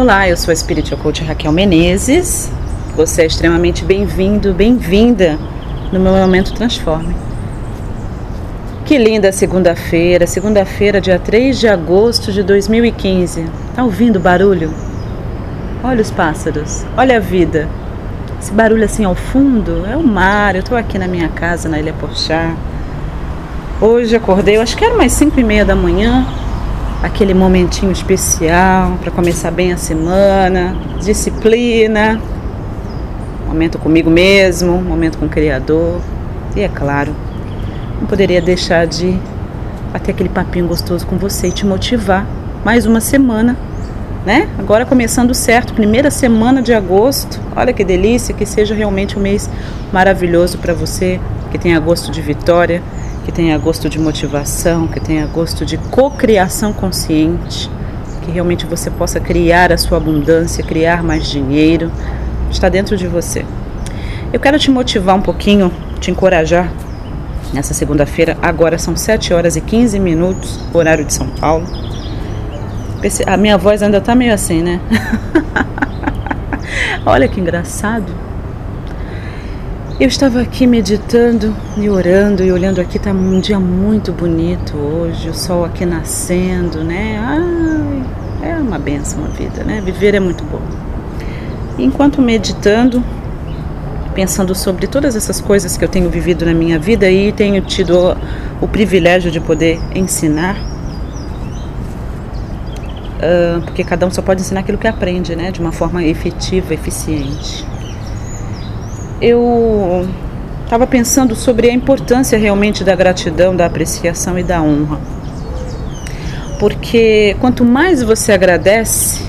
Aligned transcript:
Olá, 0.00 0.28
eu 0.28 0.36
sou 0.36 0.52
a 0.52 0.54
Spiritual 0.54 1.00
Coach 1.00 1.24
Raquel 1.24 1.50
Menezes. 1.50 2.48
Você 2.94 3.22
é 3.22 3.26
extremamente 3.26 3.84
bem-vindo, 3.84 4.54
bem-vinda 4.54 5.36
no 5.92 5.98
meu 5.98 6.12
Momento 6.12 6.54
Transforme. 6.54 7.16
Que 8.86 8.96
linda 8.96 9.32
segunda-feira, 9.32 10.24
segunda-feira, 10.24 11.00
dia 11.00 11.18
3 11.18 11.58
de 11.58 11.66
agosto 11.66 12.30
de 12.30 12.44
2015. 12.44 13.44
Tá 13.74 13.82
ouvindo 13.82 14.20
barulho? 14.20 14.72
Olha 15.82 16.00
os 16.00 16.12
pássaros, 16.12 16.86
olha 16.96 17.16
a 17.16 17.20
vida. 17.20 17.68
Esse 18.40 18.52
barulho 18.52 18.84
assim 18.84 19.02
ao 19.02 19.16
fundo 19.16 19.84
é 19.84 19.96
o 19.96 20.02
mar. 20.04 20.54
Eu 20.54 20.62
tô 20.62 20.76
aqui 20.76 20.96
na 20.96 21.08
minha 21.08 21.28
casa, 21.28 21.68
na 21.68 21.80
Ilha 21.80 21.92
Porchá. 21.94 22.54
Hoje 23.80 24.14
acordei, 24.14 24.58
eu 24.58 24.62
acho 24.62 24.76
que 24.76 24.84
era 24.84 24.94
umas 24.94 25.10
5 25.10 25.40
e 25.40 25.42
meia 25.42 25.64
da 25.64 25.74
manhã, 25.74 26.24
aquele 27.02 27.32
momentinho 27.32 27.92
especial 27.92 28.96
para 29.00 29.10
começar 29.10 29.50
bem 29.50 29.72
a 29.72 29.76
semana, 29.76 30.76
disciplina, 31.00 32.20
momento 33.46 33.78
comigo 33.78 34.10
mesmo, 34.10 34.82
momento 34.82 35.18
com 35.18 35.26
o 35.26 35.28
Criador. 35.28 36.00
E 36.56 36.60
é 36.60 36.68
claro, 36.68 37.14
não 38.00 38.06
poderia 38.06 38.42
deixar 38.42 38.86
de 38.86 39.16
bater 39.92 40.10
aquele 40.10 40.28
papinho 40.28 40.66
gostoso 40.66 41.06
com 41.06 41.16
você 41.16 41.48
e 41.48 41.52
te 41.52 41.64
motivar. 41.64 42.26
Mais 42.64 42.84
uma 42.84 43.00
semana, 43.00 43.56
né? 44.26 44.48
Agora 44.58 44.84
começando 44.84 45.32
certo, 45.32 45.72
primeira 45.72 46.10
semana 46.10 46.60
de 46.60 46.74
agosto. 46.74 47.40
Olha 47.54 47.72
que 47.72 47.84
delícia, 47.84 48.34
que 48.34 48.44
seja 48.44 48.74
realmente 48.74 49.16
um 49.16 49.22
mês 49.22 49.48
maravilhoso 49.92 50.58
para 50.58 50.74
você, 50.74 51.20
que 51.52 51.58
tenha 51.58 51.78
gosto 51.78 52.10
de 52.10 52.20
vitória 52.20 52.82
que 53.28 53.32
tenha 53.32 53.58
gosto 53.58 53.90
de 53.90 53.98
motivação, 53.98 54.88
que 54.88 54.98
tenha 54.98 55.26
gosto 55.26 55.66
de 55.66 55.76
cocriação 55.76 56.72
consciente, 56.72 57.70
que 58.22 58.30
realmente 58.30 58.64
você 58.64 58.90
possa 58.90 59.20
criar 59.20 59.70
a 59.70 59.76
sua 59.76 59.98
abundância, 59.98 60.64
criar 60.64 61.02
mais 61.02 61.26
dinheiro, 61.28 61.92
está 62.50 62.70
dentro 62.70 62.96
de 62.96 63.06
você. 63.06 63.44
Eu 64.32 64.40
quero 64.40 64.58
te 64.58 64.70
motivar 64.70 65.14
um 65.14 65.20
pouquinho, 65.20 65.70
te 66.00 66.10
encorajar 66.10 66.72
nessa 67.52 67.74
segunda-feira. 67.74 68.34
Agora 68.40 68.78
são 68.78 68.96
7 68.96 69.34
horas 69.34 69.56
e 69.56 69.60
15 69.60 70.00
minutos, 70.00 70.58
horário 70.72 71.04
de 71.04 71.12
São 71.12 71.28
Paulo. 71.28 71.66
A 73.26 73.36
minha 73.36 73.58
voz 73.58 73.82
ainda 73.82 73.98
está 73.98 74.14
meio 74.14 74.32
assim, 74.32 74.62
né? 74.62 74.80
Olha 77.04 77.28
que 77.28 77.38
engraçado. 77.38 78.10
Eu 80.00 80.06
estava 80.06 80.40
aqui 80.40 80.64
meditando 80.64 81.52
e 81.76 81.90
orando 81.90 82.44
e 82.44 82.52
olhando 82.52 82.80
aqui, 82.80 83.00
tá 83.00 83.10
um 83.10 83.40
dia 83.40 83.58
muito 83.58 84.12
bonito 84.12 84.76
hoje, 84.76 85.28
o 85.28 85.34
sol 85.34 85.64
aqui 85.64 85.84
nascendo, 85.84 86.84
né? 86.84 87.18
Ai, 87.18 88.48
é 88.48 88.54
uma 88.54 88.78
benção 88.78 89.24
a 89.24 89.26
vida, 89.26 89.64
né? 89.64 89.80
Viver 89.80 90.14
é 90.14 90.20
muito 90.20 90.44
bom. 90.44 90.60
Enquanto 91.76 92.22
meditando, 92.22 93.02
pensando 94.14 94.54
sobre 94.54 94.86
todas 94.86 95.16
essas 95.16 95.40
coisas 95.40 95.76
que 95.76 95.84
eu 95.84 95.88
tenho 95.88 96.08
vivido 96.08 96.46
na 96.46 96.54
minha 96.54 96.78
vida 96.78 97.10
e 97.10 97.32
tenho 97.32 97.60
tido 97.62 97.98
o, 97.98 98.16
o 98.66 98.68
privilégio 98.68 99.32
de 99.32 99.40
poder 99.40 99.80
ensinar, 99.96 100.56
uh, 103.16 103.60
porque 103.62 103.82
cada 103.82 104.06
um 104.06 104.12
só 104.12 104.22
pode 104.22 104.42
ensinar 104.42 104.60
aquilo 104.60 104.78
que 104.78 104.86
aprende, 104.86 105.34
né? 105.34 105.50
De 105.50 105.58
uma 105.58 105.72
forma 105.72 106.04
efetiva, 106.04 106.72
eficiente 106.72 107.66
eu 109.20 110.08
estava 110.64 110.86
pensando 110.86 111.34
sobre 111.34 111.68
a 111.68 111.72
importância 111.72 112.38
realmente 112.38 112.84
da 112.84 112.94
gratidão, 112.94 113.54
da 113.54 113.66
apreciação 113.66 114.38
e 114.38 114.42
da 114.42 114.62
honra. 114.62 115.00
Porque 116.58 117.36
quanto 117.40 117.64
mais 117.64 118.02
você 118.02 118.32
agradece, 118.32 119.22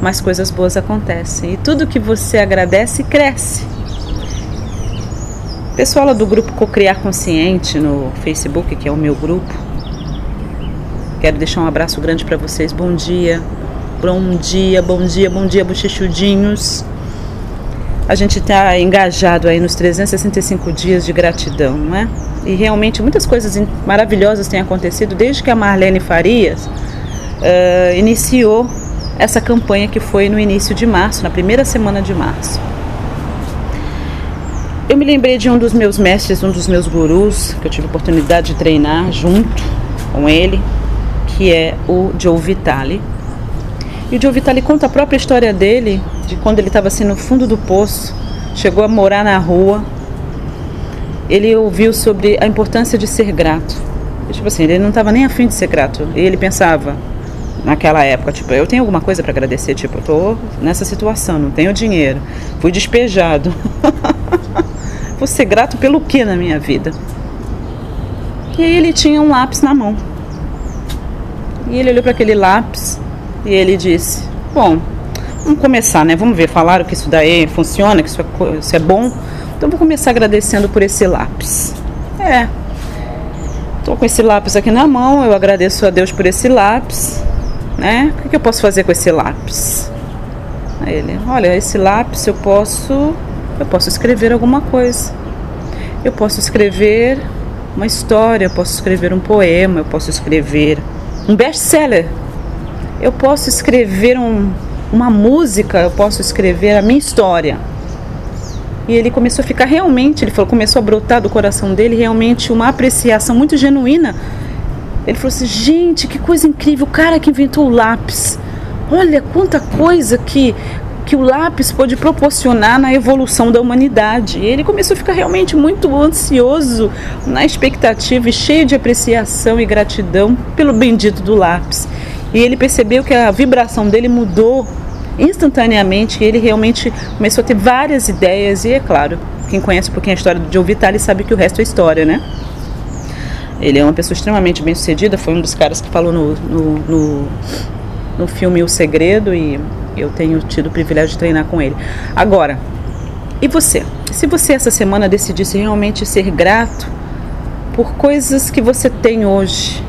mais 0.00 0.20
coisas 0.20 0.50
boas 0.50 0.76
acontecem. 0.76 1.54
E 1.54 1.56
tudo 1.56 1.86
que 1.86 1.98
você 1.98 2.38
agradece 2.38 3.02
cresce. 3.04 3.64
Pessoal 5.76 6.14
do 6.14 6.26
grupo 6.26 6.52
Cocriar 6.52 7.00
Consciente 7.00 7.78
no 7.78 8.12
Facebook, 8.22 8.74
que 8.76 8.88
é 8.88 8.92
o 8.92 8.96
meu 8.96 9.14
grupo, 9.14 9.54
quero 11.20 11.38
deixar 11.38 11.62
um 11.62 11.66
abraço 11.66 12.00
grande 12.00 12.24
para 12.24 12.36
vocês. 12.36 12.72
Bom 12.72 12.94
dia, 12.94 13.40
bom 14.02 14.36
dia, 14.36 14.82
bom 14.82 15.04
dia, 15.04 15.30
bom 15.30 15.46
dia, 15.46 15.64
bochechudinhos 15.64 16.84
a 18.10 18.16
gente 18.16 18.40
está 18.40 18.76
engajado 18.76 19.46
aí 19.46 19.60
nos 19.60 19.76
365 19.76 20.72
dias 20.72 21.06
de 21.06 21.12
gratidão, 21.12 21.78
não 21.78 21.94
é? 21.94 22.08
E 22.44 22.56
realmente 22.56 23.00
muitas 23.00 23.24
coisas 23.24 23.56
maravilhosas 23.86 24.48
têm 24.48 24.58
acontecido 24.58 25.14
desde 25.14 25.44
que 25.44 25.48
a 25.48 25.54
Marlene 25.54 26.00
Farias 26.00 26.66
uh, 26.66 27.96
iniciou 27.96 28.68
essa 29.16 29.40
campanha 29.40 29.86
que 29.86 30.00
foi 30.00 30.28
no 30.28 30.40
início 30.40 30.74
de 30.74 30.86
março, 30.86 31.22
na 31.22 31.30
primeira 31.30 31.64
semana 31.64 32.02
de 32.02 32.12
março. 32.12 32.60
Eu 34.88 34.96
me 34.96 35.04
lembrei 35.04 35.38
de 35.38 35.48
um 35.48 35.56
dos 35.56 35.72
meus 35.72 35.96
mestres, 35.96 36.42
um 36.42 36.50
dos 36.50 36.66
meus 36.66 36.88
gurus, 36.88 37.54
que 37.60 37.68
eu 37.68 37.70
tive 37.70 37.86
oportunidade 37.86 38.54
de 38.54 38.58
treinar 38.58 39.12
junto 39.12 39.62
com 40.12 40.28
ele, 40.28 40.60
que 41.28 41.52
é 41.52 41.76
o 41.86 42.10
Joe 42.18 42.36
Vitale. 42.36 43.00
E 44.10 44.16
o 44.16 44.20
Joe 44.20 44.32
Vitale 44.32 44.60
conta 44.62 44.86
a 44.86 44.88
própria 44.88 45.16
história 45.16 45.52
dele, 45.52 46.02
de 46.30 46.36
quando 46.36 46.60
ele 46.60 46.68
estava 46.68 46.86
assim 46.86 47.02
no 47.02 47.16
fundo 47.16 47.46
do 47.46 47.58
poço, 47.58 48.14
chegou 48.54 48.84
a 48.84 48.88
morar 48.88 49.24
na 49.24 49.36
rua. 49.36 49.84
Ele 51.28 51.54
ouviu 51.56 51.92
sobre 51.92 52.38
a 52.40 52.46
importância 52.46 52.96
de 52.96 53.06
ser 53.06 53.32
grato. 53.32 53.76
E, 54.28 54.32
tipo 54.32 54.46
assim, 54.46 54.62
ele 54.62 54.78
não 54.78 54.90
estava 54.90 55.10
nem 55.10 55.24
afim 55.24 55.48
de 55.48 55.54
ser 55.54 55.66
grato. 55.66 56.06
E 56.14 56.20
ele 56.20 56.36
pensava, 56.36 56.96
naquela 57.64 58.04
época, 58.04 58.30
tipo, 58.30 58.52
eu 58.52 58.66
tenho 58.66 58.82
alguma 58.82 59.00
coisa 59.00 59.22
para 59.22 59.32
agradecer, 59.32 59.74
tipo, 59.74 59.98
eu 59.98 60.02
tô 60.02 60.36
nessa 60.62 60.84
situação, 60.84 61.38
não 61.38 61.50
tenho 61.50 61.72
dinheiro, 61.72 62.20
fui 62.60 62.70
despejado. 62.70 63.52
Vou 65.18 65.26
ser 65.26 65.44
grato 65.44 65.76
pelo 65.76 66.00
que 66.00 66.24
na 66.24 66.36
minha 66.36 66.58
vida? 66.58 66.92
E 68.56 68.62
aí 68.62 68.76
ele 68.76 68.92
tinha 68.92 69.20
um 69.20 69.28
lápis 69.28 69.62
na 69.62 69.74
mão. 69.74 69.96
E 71.68 71.78
ele 71.78 71.90
olhou 71.90 72.02
para 72.02 72.12
aquele 72.12 72.34
lápis 72.34 73.00
e 73.44 73.52
ele 73.52 73.76
disse: 73.76 74.24
Bom, 74.54 74.78
vamos 75.44 75.60
começar, 75.60 76.04
né? 76.04 76.16
Vamos 76.16 76.36
ver. 76.36 76.48
Falaram 76.48 76.84
que 76.84 76.94
isso 76.94 77.08
daí 77.08 77.46
funciona, 77.46 78.02
que 78.02 78.08
isso 78.08 78.20
é, 78.20 78.58
isso 78.58 78.76
é 78.76 78.78
bom. 78.78 79.10
Então 79.56 79.68
vou 79.68 79.78
começar 79.78 80.10
agradecendo 80.10 80.68
por 80.68 80.82
esse 80.82 81.06
lápis. 81.06 81.74
É. 82.18 82.48
Estou 83.78 83.96
com 83.96 84.04
esse 84.04 84.22
lápis 84.22 84.56
aqui 84.56 84.70
na 84.70 84.86
mão, 84.86 85.24
eu 85.24 85.34
agradeço 85.34 85.86
a 85.86 85.90
Deus 85.90 86.12
por 86.12 86.26
esse 86.26 86.48
lápis. 86.48 87.22
Né? 87.78 88.12
O 88.18 88.22
que, 88.22 88.28
que 88.30 88.36
eu 88.36 88.40
posso 88.40 88.60
fazer 88.60 88.84
com 88.84 88.92
esse 88.92 89.10
lápis? 89.10 89.90
Aí 90.82 90.94
ele, 90.94 91.18
olha, 91.26 91.56
esse 91.56 91.78
lápis 91.78 92.26
eu 92.26 92.34
posso. 92.34 93.14
Eu 93.58 93.66
posso 93.66 93.88
escrever 93.88 94.32
alguma 94.32 94.60
coisa. 94.60 95.12
Eu 96.04 96.12
posso 96.12 96.40
escrever 96.40 97.18
uma 97.76 97.86
história, 97.86 98.46
eu 98.46 98.50
posso 98.50 98.74
escrever 98.74 99.12
um 99.12 99.20
poema, 99.20 99.80
eu 99.80 99.84
posso 99.84 100.08
escrever 100.08 100.78
um 101.28 101.36
best-seller 101.36 102.06
eu 103.00 103.10
posso 103.10 103.48
escrever 103.48 104.18
um, 104.18 104.52
uma 104.92 105.08
música, 105.08 105.80
eu 105.80 105.90
posso 105.90 106.20
escrever 106.20 106.76
a 106.76 106.82
minha 106.82 106.98
história. 106.98 107.58
E 108.88 108.94
ele 108.94 109.10
começou 109.10 109.44
a 109.44 109.46
ficar 109.46 109.66
realmente, 109.66 110.24
ele 110.24 110.32
falou, 110.32 110.48
começou 110.48 110.80
a 110.80 110.82
brotar 110.82 111.20
do 111.20 111.30
coração 111.30 111.74
dele 111.74 111.94
realmente 111.94 112.52
uma 112.52 112.68
apreciação 112.68 113.36
muito 113.36 113.56
genuína. 113.56 114.16
Ele 115.06 115.16
falou 115.16 115.28
assim: 115.28 115.46
gente, 115.46 116.06
que 116.06 116.18
coisa 116.18 116.48
incrível, 116.48 116.86
o 116.86 116.90
cara 116.90 117.20
que 117.20 117.30
inventou 117.30 117.66
o 117.66 117.70
lápis. 117.70 118.38
Olha 118.90 119.22
quanta 119.22 119.60
coisa 119.60 120.18
que, 120.18 120.54
que 121.06 121.14
o 121.14 121.20
lápis 121.20 121.70
pode 121.70 121.96
proporcionar 121.96 122.80
na 122.80 122.92
evolução 122.92 123.52
da 123.52 123.60
humanidade. 123.60 124.40
E 124.40 124.46
ele 124.46 124.64
começou 124.64 124.94
a 124.94 124.96
ficar 124.96 125.12
realmente 125.12 125.54
muito 125.54 125.94
ansioso, 125.94 126.90
na 127.24 127.44
expectativa 127.44 128.28
e 128.28 128.32
cheio 128.32 128.66
de 128.66 128.74
apreciação 128.74 129.60
e 129.60 129.64
gratidão 129.64 130.36
pelo 130.56 130.72
bendito 130.72 131.22
do 131.22 131.36
lápis. 131.36 131.86
E 132.34 132.38
ele 132.38 132.56
percebeu 132.56 133.04
que 133.04 133.14
a 133.14 133.30
vibração 133.30 133.88
dele 133.88 134.08
mudou 134.08 134.66
instantaneamente, 135.20 136.22
ele 136.24 136.38
realmente 136.38 136.92
começou 137.16 137.42
a 137.42 137.46
ter 137.46 137.54
várias 137.54 138.08
ideias 138.08 138.64
e 138.64 138.72
é 138.72 138.80
claro, 138.80 139.18
quem 139.48 139.60
conhece 139.60 139.90
um 139.90 139.92
pouquinho 139.92 140.14
a 140.14 140.16
história 140.16 140.40
do 140.40 140.52
Joe 140.52 140.64
Vitale 140.64 140.98
sabe 140.98 141.24
que 141.24 141.34
o 141.34 141.36
resto 141.36 141.60
é 141.60 141.62
história, 141.62 142.04
né? 142.04 142.20
Ele 143.60 143.78
é 143.78 143.84
uma 143.84 143.92
pessoa 143.92 144.14
extremamente 144.14 144.62
bem 144.62 144.74
sucedida, 144.74 145.18
foi 145.18 145.34
um 145.34 145.40
dos 145.40 145.54
caras 145.54 145.80
que 145.80 145.90
falou 145.90 146.12
no, 146.12 146.34
no, 146.34 146.78
no, 146.78 147.28
no 148.18 148.26
filme 148.26 148.62
O 148.62 148.68
Segredo 148.68 149.34
e 149.34 149.60
eu 149.96 150.08
tenho 150.10 150.38
tido 150.40 150.68
o 150.68 150.70
privilégio 150.70 151.10
de 151.10 151.18
treinar 151.18 151.44
com 151.44 151.60
ele. 151.60 151.76
Agora, 152.16 152.58
e 153.42 153.48
você? 153.48 153.84
Se 154.12 154.26
você 154.26 154.54
essa 154.54 154.70
semana 154.70 155.08
decidisse 155.08 155.58
realmente 155.58 156.06
ser 156.06 156.30
grato 156.30 156.86
por 157.74 157.92
coisas 157.94 158.50
que 158.50 158.60
você 158.60 158.88
tem 158.88 159.26
hoje, 159.26 159.82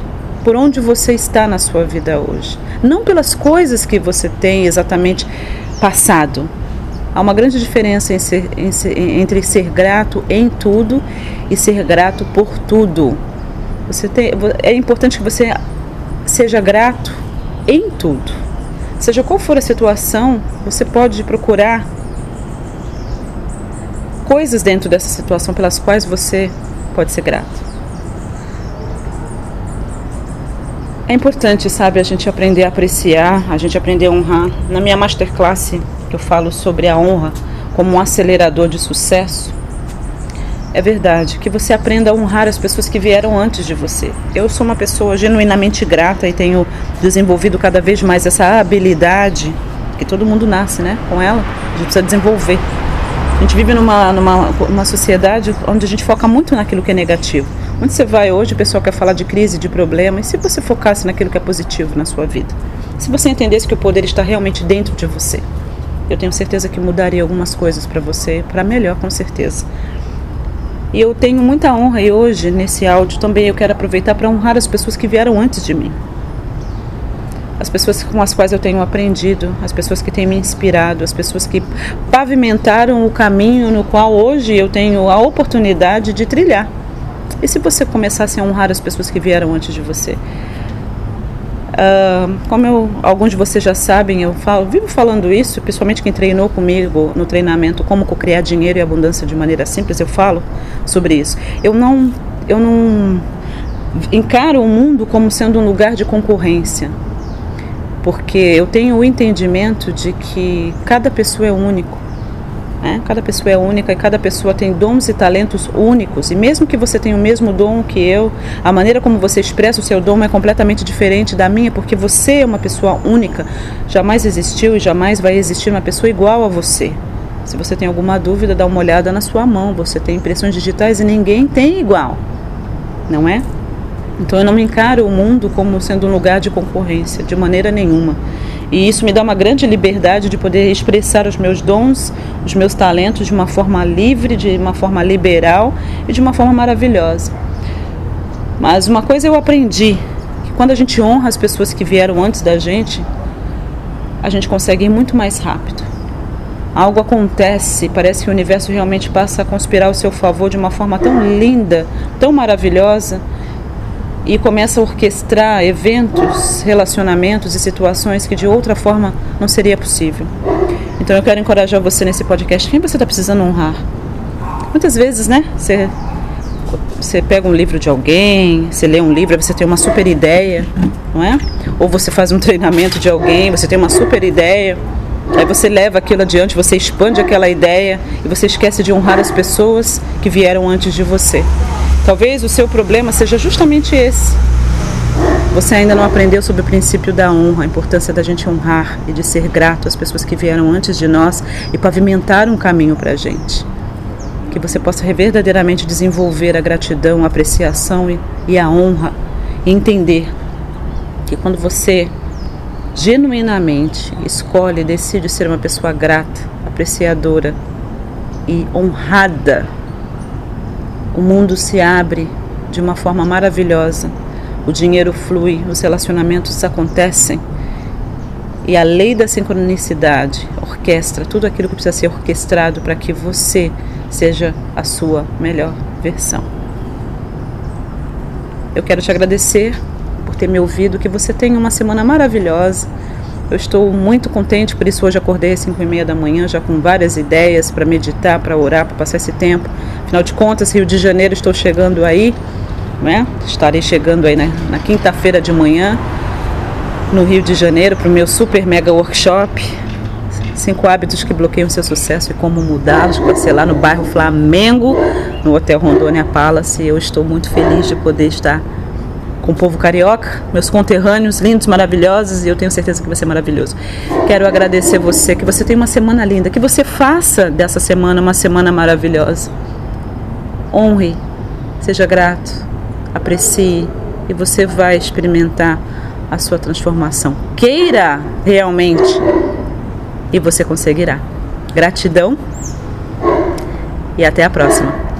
por 0.44 0.56
onde 0.56 0.80
você 0.80 1.14
está 1.14 1.48
na 1.48 1.60
sua 1.60 1.84
vida 1.84 2.20
hoje. 2.20 2.58
Não 2.84 3.04
pelas 3.04 3.34
coisas 3.34 3.86
que 3.86 4.00
você 4.00 4.30
tem 4.30 4.66
exatamente 4.66 5.26
passado. 5.80 6.50
Há 7.14 7.22
uma 7.22 7.34
grande 7.34 7.60
diferença 7.60 8.14
em 8.14 8.20
ser, 8.20 8.50
em 8.58 8.72
ser, 8.72 8.98
entre 8.98 9.44
ser 9.44 9.70
grato 9.70 10.24
em 10.30 10.50
tudo 10.50 11.02
e 11.50 11.58
ser 11.58 11.84
grato 11.84 12.26
por 12.34 12.58
tudo. 12.60 13.18
Você 13.88 14.08
tem, 14.08 14.32
é 14.64 14.74
importante 14.74 15.18
que 15.18 15.24
você 15.24 15.54
seja 16.26 16.62
grato 16.62 17.14
em 17.68 17.90
tudo. 17.90 18.32
Seja 19.00 19.24
qual 19.24 19.40
for 19.40 19.58
a 19.58 19.62
situação, 19.62 20.42
você 20.64 20.86
pode 20.86 21.24
procurar 21.24 21.86
coisas 24.26 24.64
dentro 24.64 24.90
dessa 24.90 25.10
situação 25.10 25.54
pelas 25.54 25.78
quais 25.78 26.06
você 26.06 26.50
pode 26.96 27.12
ser 27.12 27.22
grato. 27.22 27.71
É 31.12 31.14
importante, 31.14 31.70
sabe, 31.70 32.00
a 32.00 32.04
gente 32.04 32.30
aprender 32.30 32.64
a 32.64 32.70
apreciar, 32.70 33.44
a 33.50 33.58
gente 33.58 33.78
aprender 33.78 34.06
a 34.06 34.12
honrar. 34.12 34.50
Na 34.70 34.80
minha 34.80 34.96
masterclass, 34.96 35.74
que 36.10 36.16
eu 36.16 36.18
falo 36.18 36.54
sobre 36.54 36.88
a 36.88 36.98
honra 36.98 37.34
como 37.76 37.92
um 37.92 38.00
acelerador 38.00 38.70
de 38.70 38.80
sucesso, 38.80 39.54
é 40.74 40.82
verdade 40.82 41.38
que 41.38 41.50
você 41.50 41.74
aprenda 41.74 42.12
a 42.12 42.14
honrar 42.14 42.48
as 42.48 42.58
pessoas 42.58 42.88
que 42.88 42.98
vieram 42.98 43.38
antes 43.38 43.66
de 43.66 43.74
você. 43.74 44.10
Eu 44.34 44.48
sou 44.48 44.66
uma 44.66 44.74
pessoa 44.74 45.18
genuinamente 45.18 45.84
grata 45.84 46.30
e 46.30 46.32
tenho 46.32 46.66
desenvolvido 47.02 47.60
cada 47.60 47.82
vez 47.82 48.02
mais 48.02 48.26
essa 48.26 48.62
habilidade 48.62 49.54
que 49.98 50.06
todo 50.06 50.26
mundo 50.26 50.48
nasce, 50.48 50.82
né? 50.82 50.98
Com 51.10 51.22
ela, 51.22 51.42
a 51.42 51.78
gente 51.78 51.88
precisa 51.88 52.04
desenvolver. 52.04 52.58
A 53.38 53.42
gente 53.42 53.54
vive 53.54 53.74
numa, 53.74 54.14
numa 54.14 54.48
uma 54.62 54.86
sociedade 54.86 55.54
onde 55.68 55.86
a 55.86 55.90
gente 55.90 56.06
foca 56.06 56.26
muito 56.26 56.56
naquilo 56.56 56.82
que 56.82 56.92
é 56.92 56.94
negativo. 56.94 57.50
Onde 57.84 57.94
você 57.94 58.06
vai 58.06 58.32
hoje, 58.32 58.54
o 58.54 58.56
pessoal 58.56 58.80
quer 58.80 58.94
falar 58.94 59.14
de 59.14 59.26
crise, 59.26 59.58
de 59.58 59.68
problema, 59.68 60.20
e 60.20 60.24
se 60.24 60.38
você 60.38 60.62
focasse 60.62 61.08
naquilo 61.08 61.32
que 61.32 61.38
é 61.38 61.42
positivo 61.42 61.98
na 61.98 62.06
sua 62.06 62.28
vida? 62.28 62.54
Se 63.00 63.10
você 63.10 63.28
entendesse 63.28 63.68
que 63.68 63.74
o 63.74 63.78
poder 63.78 64.04
está 64.04 64.22
realmente 64.22 64.64
dentro 64.64 64.96
de 64.96 65.08
você, 65.08 65.42
eu 66.08 66.16
tenho 66.16 66.32
certeza 66.32 66.70
que 66.70 66.80
mudaria 66.80 67.24
algumas 67.24 67.56
coisas 67.56 67.88
para 67.88 68.00
você, 68.00 68.46
para 68.48 68.64
melhor, 68.64 68.98
com 68.98 69.10
certeza. 69.10 69.66
E 70.94 71.02
eu 71.02 71.16
tenho 71.16 71.42
muita 71.42 71.74
honra 71.74 72.02
e 72.02 72.12
hoje 72.12 72.52
nesse 72.52 72.86
áudio 72.86 73.20
também 73.20 73.48
eu 73.48 73.56
quero 73.56 73.74
aproveitar 73.74 74.14
para 74.14 74.30
honrar 74.30 74.58
as 74.58 74.68
pessoas 74.68 74.96
que 74.96 75.08
vieram 75.08 75.40
antes 75.40 75.66
de 75.66 75.74
mim. 75.74 75.92
As 77.60 77.68
pessoas 77.68 78.04
com 78.04 78.22
as 78.22 78.32
quais 78.32 78.52
eu 78.52 78.60
tenho 78.60 78.80
aprendido, 78.80 79.56
as 79.64 79.72
pessoas 79.72 80.04
que 80.04 80.12
têm 80.12 80.28
me 80.28 80.36
inspirado, 80.36 81.04
as 81.04 81.14
pessoas 81.14 81.48
que 81.48 81.64
pavimentaram 82.12 83.04
o 83.08 83.10
caminho 83.10 83.72
no 83.72 83.84
qual 83.84 84.14
hoje 84.14 84.56
eu 84.56 84.70
tenho 84.70 85.10
a 85.10 85.18
oportunidade 85.18 86.14
de 86.14 86.28
trilhar. 86.28 86.70
E 87.42 87.48
se 87.48 87.60
você 87.60 87.86
começasse 87.86 88.40
a 88.40 88.44
honrar 88.44 88.72
as 88.72 88.80
pessoas 88.80 89.10
que 89.10 89.20
vieram 89.20 89.54
antes 89.54 89.74
de 89.74 89.82
você? 89.82 90.18
Uh, 91.72 92.38
como 92.50 92.68
eu, 92.68 92.90
alguns 93.02 93.32
de 93.32 93.38
vocês 93.38 93.64
já 93.64 93.74
sabem, 93.74 94.22
eu 94.22 94.34
falo, 94.34 94.66
vivo 94.66 94.88
falando 94.88 95.32
isso, 95.32 95.62
principalmente 95.62 96.04
quem 96.04 96.12
treinou 96.12 96.50
comigo 96.50 97.14
no 97.16 97.26
treinamento 97.26 97.82
Como 97.84 98.06
Criar 98.06 98.42
Dinheiro 98.42 98.78
e 98.78 98.82
Abundância 98.82 99.26
de 99.26 99.34
Maneira 99.34 99.66
Simples, 99.66 100.00
eu 100.00 100.06
falo 100.06 100.44
sobre 100.86 101.16
isso. 101.16 101.38
Eu 101.64 101.74
não, 101.74 102.12
eu 102.48 102.60
não 102.60 103.22
encaro 104.12 104.62
o 104.62 104.68
mundo 104.68 105.06
como 105.06 105.32
sendo 105.32 105.60
um 105.60 105.66
lugar 105.66 105.96
de 105.96 106.04
concorrência, 106.04 106.92
porque 108.04 108.38
eu 108.38 108.68
tenho 108.68 108.98
o 108.98 109.04
entendimento 109.04 109.92
de 109.94 110.12
que 110.12 110.74
cada 110.86 111.10
pessoa 111.10 111.48
é 111.48 111.52
único. 111.52 111.98
Né? 112.82 113.02
Cada 113.06 113.22
pessoa 113.22 113.52
é 113.52 113.58
única 113.58 113.92
e 113.92 113.96
cada 113.96 114.18
pessoa 114.18 114.54
tem 114.54 114.74
dons 114.74 115.08
e 115.08 115.14
talentos 115.14 115.70
únicos. 115.74 116.32
E 116.32 116.36
mesmo 116.36 116.66
que 116.66 116.76
você 116.76 116.98
tenha 116.98 117.16
o 117.16 117.20
mesmo 117.20 117.54
dom 117.54 117.84
que 117.84 118.00
eu, 118.00 118.32
a 118.64 118.72
maneira 118.72 119.00
como 119.00 119.20
você 119.20 119.40
expressa 119.40 119.80
o 119.80 119.84
seu 119.84 120.02
dom 120.02 120.24
é 120.24 120.28
completamente 120.28 120.84
diferente 120.84 121.36
da 121.36 121.48
minha, 121.48 121.70
porque 121.70 121.96
você 121.96 122.42
é 122.42 122.46
uma 122.46 122.58
pessoa 122.58 123.00
única. 123.06 123.46
Jamais 123.88 124.26
existiu 124.26 124.76
e 124.76 124.80
jamais 124.80 125.22
vai 125.22 125.36
existir 125.36 125.70
uma 125.70 125.82
pessoa 125.82 126.10
igual 126.10 126.44
a 126.44 126.48
você. 126.48 126.92
Se 127.46 127.58
você 127.58 127.76
tem 127.76 127.88
alguma 127.88 128.20
dúvida, 128.20 128.56
dá 128.56 128.66
uma 128.66 128.80
olhada 128.80 129.12
na 129.12 129.22
sua 129.22 129.46
mão. 129.46 129.74
Você 129.74 130.00
tem 130.00 130.16
impressões 130.16 130.54
digitais 130.54 131.00
e 131.00 131.04
ninguém 131.04 131.48
tem 131.48 131.80
igual, 131.80 132.18
não 133.10 133.28
é? 133.28 133.42
Então 134.20 134.38
eu 134.38 134.46
não 134.46 134.54
me 134.54 134.62
encaro 134.62 135.06
o 135.06 135.12
mundo 135.12 135.50
como 135.50 135.82
sendo 135.82 136.08
um 136.08 136.12
lugar 136.12 136.40
de 136.40 136.50
concorrência, 136.50 137.24
de 137.24 137.36
maneira 137.36 137.72
nenhuma. 137.72 138.16
E 138.72 138.88
isso 138.88 139.04
me 139.04 139.12
dá 139.12 139.22
uma 139.22 139.34
grande 139.36 139.68
liberdade 139.68 140.30
de 140.30 140.38
poder 140.38 140.72
expressar 140.72 141.28
os 141.28 141.36
meus 141.36 141.62
dons, 141.62 142.14
os 142.46 142.56
meus 142.56 142.74
talentos 142.74 143.28
de 143.28 143.34
uma 143.34 143.46
forma 143.46 143.84
livre, 143.84 144.38
de 144.38 144.56
uma 144.56 144.74
forma 144.74 145.04
liberal 145.04 145.74
e 146.08 146.14
de 146.14 146.22
uma 146.22 146.32
forma 146.32 146.54
maravilhosa. 146.54 147.34
Mas 148.62 148.88
uma 148.88 149.02
coisa 149.02 149.28
eu 149.28 149.36
aprendi, 149.36 149.98
que 150.46 150.54
quando 150.54 150.72
a 150.72 150.76
gente 150.76 151.02
honra 151.02 151.28
as 151.28 151.36
pessoas 151.36 151.74
que 151.74 151.84
vieram 151.84 152.24
antes 152.24 152.42
da 152.42 152.58
gente, 152.58 153.04
a 154.24 154.30
gente 154.30 154.48
consegue 154.48 154.86
ir 154.86 154.90
muito 154.90 155.18
mais 155.18 155.40
rápido. 155.40 155.84
Algo 156.74 157.02
acontece, 157.02 157.90
parece 157.90 158.24
que 158.24 158.30
o 158.30 158.34
universo 158.34 158.72
realmente 158.72 159.10
passa 159.10 159.42
a 159.42 159.46
conspirar 159.46 159.88
ao 159.88 159.94
seu 159.94 160.12
favor 160.12 160.50
de 160.50 160.56
uma 160.56 160.72
forma 160.72 160.98
tão 160.98 161.38
linda, 161.38 161.86
tão 162.20 162.32
maravilhosa, 162.32 163.20
e 164.32 164.38
começa 164.38 164.80
a 164.80 164.84
orquestrar 164.84 165.62
eventos, 165.62 166.62
relacionamentos 166.62 167.54
e 167.54 167.60
situações 167.60 168.26
que 168.26 168.34
de 168.34 168.48
outra 168.48 168.76
forma 168.76 169.14
não 169.42 169.48
seria 169.50 169.76
possível. 169.76 170.26
Então 171.02 171.18
eu 171.18 171.22
quero 171.22 171.38
encorajar 171.38 171.82
você 171.82 172.06
nesse 172.06 172.24
podcast. 172.24 172.70
Quem 172.70 172.80
você 172.80 172.96
está 172.96 173.06
precisando 173.06 173.44
honrar? 173.44 173.76
Muitas 174.70 174.96
vezes, 174.96 175.28
né? 175.28 175.44
Você, 175.58 175.90
você 176.96 177.22
pega 177.22 177.46
um 177.46 177.54
livro 177.54 177.78
de 177.78 177.90
alguém, 177.90 178.70
você 178.72 178.88
lê 178.88 179.02
um 179.02 179.12
livro, 179.12 179.36
você 179.36 179.54
tem 179.54 179.68
uma 179.68 179.76
super 179.76 180.08
ideia, 180.08 180.66
não 181.14 181.22
é? 181.22 181.38
Ou 181.78 181.90
você 181.90 182.10
faz 182.10 182.32
um 182.32 182.40
treinamento 182.40 183.00
de 183.00 183.10
alguém, 183.10 183.52
você 183.52 183.68
tem 183.68 183.78
uma 183.78 183.90
super 183.90 184.24
ideia. 184.24 184.78
Aí 185.36 185.46
você 185.46 185.68
leva 185.68 185.98
aquilo 185.98 186.22
adiante, 186.22 186.56
você 186.56 186.78
expande 186.78 187.20
aquela 187.20 187.50
ideia 187.50 188.00
e 188.24 188.30
você 188.30 188.46
esquece 188.46 188.82
de 188.82 188.94
honrar 188.94 189.20
as 189.20 189.30
pessoas 189.30 190.02
que 190.22 190.30
vieram 190.30 190.70
antes 190.70 190.94
de 190.94 191.04
você. 191.04 191.44
Talvez 192.06 192.44
o 192.44 192.50
seu 192.50 192.68
problema 192.68 193.12
seja 193.12 193.38
justamente 193.38 193.96
esse. 193.96 194.36
Você 195.54 195.76
ainda 195.76 195.94
não 195.94 196.04
aprendeu 196.04 196.42
sobre 196.42 196.62
o 196.62 196.66
princípio 196.66 197.14
da 197.14 197.32
honra, 197.32 197.64
a 197.64 197.66
importância 197.66 198.14
da 198.14 198.24
gente 198.24 198.50
honrar 198.50 199.00
e 199.08 199.14
de 199.14 199.22
ser 199.22 199.48
grato 199.48 199.88
às 199.88 199.96
pessoas 199.96 200.24
que 200.24 200.36
vieram 200.36 200.72
antes 200.72 200.98
de 200.98 201.08
nós 201.08 201.44
e 201.72 201.78
pavimentar 201.78 202.50
um 202.50 202.58
caminho 202.58 202.96
para 202.96 203.12
a 203.12 203.16
gente. 203.16 203.66
Que 204.50 204.58
você 204.58 204.80
possa 204.80 205.04
verdadeiramente 205.14 205.86
desenvolver 205.86 206.58
a 206.58 206.62
gratidão, 206.62 207.24
a 207.24 207.28
apreciação 207.28 208.10
e, 208.10 208.20
e 208.48 208.58
a 208.58 208.70
honra 208.70 209.14
e 209.66 209.72
entender 209.72 210.28
que 211.28 211.36
quando 211.36 211.58
você 211.58 212.10
genuinamente 212.96 214.12
escolhe 214.26 214.82
e 214.82 214.86
decide 214.86 215.30
ser 215.30 215.48
uma 215.48 215.58
pessoa 215.58 215.94
grata, 215.94 216.42
apreciadora 216.66 217.54
e 218.48 218.66
honrada 218.74 219.68
o 221.16 221.22
mundo 221.22 221.58
se 221.58 221.82
abre 221.82 222.28
de 222.72 222.80
uma 222.80 222.96
forma 222.96 223.26
maravilhosa. 223.26 224.10
O 224.66 224.72
dinheiro 224.72 225.12
flui, 225.12 225.64
os 225.70 225.82
relacionamentos 225.82 226.64
acontecem. 226.64 227.40
E 228.68 228.78
a 228.78 228.84
lei 228.84 229.16
da 229.16 229.28
sincronicidade 229.28 230.48
orquestra 230.62 231.26
tudo 231.26 231.48
aquilo 231.48 231.68
que 231.68 231.76
precisa 231.76 231.98
ser 231.98 232.08
orquestrado 232.08 232.80
para 232.82 232.96
que 232.96 233.12
você 233.12 233.72
seja 234.10 234.54
a 234.76 234.84
sua 234.84 235.26
melhor 235.40 235.74
versão. 236.02 236.44
Eu 238.76 238.84
quero 238.84 239.02
te 239.02 239.12
agradecer 239.12 239.76
por 240.26 240.36
ter 240.36 240.48
me 240.48 240.60
ouvido, 240.60 241.00
que 241.00 241.10
você 241.10 241.34
tenha 241.34 241.58
uma 241.58 241.72
semana 241.72 242.04
maravilhosa 242.04 242.88
eu 243.52 243.58
estou 243.58 243.92
muito 243.92 244.30
contente, 244.30 244.78
por 244.78 244.88
isso 244.88 245.06
hoje 245.06 245.18
acordei 245.18 245.52
às 245.52 245.60
5 245.60 245.84
e 245.84 245.86
meia 245.86 246.06
da 246.06 246.16
manhã, 246.16 246.48
já 246.48 246.62
com 246.62 246.80
várias 246.80 247.18
ideias 247.18 247.70
para 247.70 247.84
meditar, 247.84 248.40
para 248.40 248.56
orar, 248.56 248.86
para 248.86 248.96
passar 248.96 249.18
esse 249.18 249.34
tempo. 249.34 249.70
Afinal 250.06 250.24
de 250.24 250.32
contas, 250.32 250.72
Rio 250.74 250.86
de 250.86 250.98
Janeiro, 250.98 251.34
estou 251.34 251.54
chegando 251.54 252.06
aí, 252.06 252.34
né? 253.02 253.28
Estarei 253.46 253.82
chegando 253.82 254.26
aí 254.26 254.38
na, 254.38 254.48
na 254.70 254.80
quinta-feira 254.80 255.42
de 255.42 255.52
manhã, 255.52 256.00
no 257.12 257.26
Rio 257.26 257.42
de 257.42 257.54
Janeiro, 257.54 257.98
para 257.98 258.08
o 258.08 258.12
meu 258.12 258.26
super 258.26 258.66
mega 258.66 258.94
workshop. 258.94 259.62
Cinco 260.56 260.88
hábitos 260.88 261.22
que 261.24 261.34
bloqueiam 261.34 261.70
seu 261.70 261.84
sucesso 261.84 262.32
e 262.32 262.34
como 262.34 262.62
mudá-los. 262.62 263.18
Vai 263.18 263.36
ser 263.36 263.52
lá 263.52 263.66
no 263.66 263.76
bairro 263.76 264.06
Flamengo, 264.06 264.96
no 265.44 265.54
Hotel 265.54 265.78
Rondônia 265.78 266.24
Palace. 266.24 266.86
Eu 266.86 266.98
estou 266.98 267.24
muito 267.24 267.50
feliz 267.50 267.86
de 267.86 267.98
poder 267.98 268.28
estar 268.28 268.62
com 269.42 269.52
o 269.52 269.56
povo 269.56 269.78
carioca, 269.78 270.42
meus 270.54 270.70
conterrâneos 270.70 271.40
lindos, 271.40 271.68
maravilhosos, 271.68 272.46
e 272.46 272.50
eu 272.50 272.56
tenho 272.56 272.72
certeza 272.72 273.02
que 273.02 273.08
vai 273.08 273.16
ser 273.16 273.26
maravilhoso. 273.26 273.76
Quero 274.28 274.48
agradecer 274.48 275.00
você, 275.00 275.36
que 275.36 275.44
você 275.44 275.64
tenha 275.64 275.78
uma 275.78 275.88
semana 275.88 276.24
linda, 276.24 276.50
que 276.50 276.60
você 276.60 276.84
faça 276.84 277.50
dessa 277.50 277.80
semana 277.80 278.22
uma 278.22 278.34
semana 278.34 278.72
maravilhosa. 278.72 279.52
Honre, 280.74 281.16
seja 281.82 282.06
grato, 282.06 282.66
aprecie 283.14 283.88
e 284.30 284.34
você 284.34 284.66
vai 284.66 284.96
experimentar 284.96 285.80
a 286.30 286.38
sua 286.38 286.58
transformação. 286.58 287.36
Queira 287.56 288.22
realmente 288.46 289.20
e 290.32 290.40
você 290.40 290.64
conseguirá. 290.64 291.20
Gratidão 291.74 292.38
e 294.18 294.24
até 294.24 294.44
a 294.44 294.50
próxima. 294.50 295.11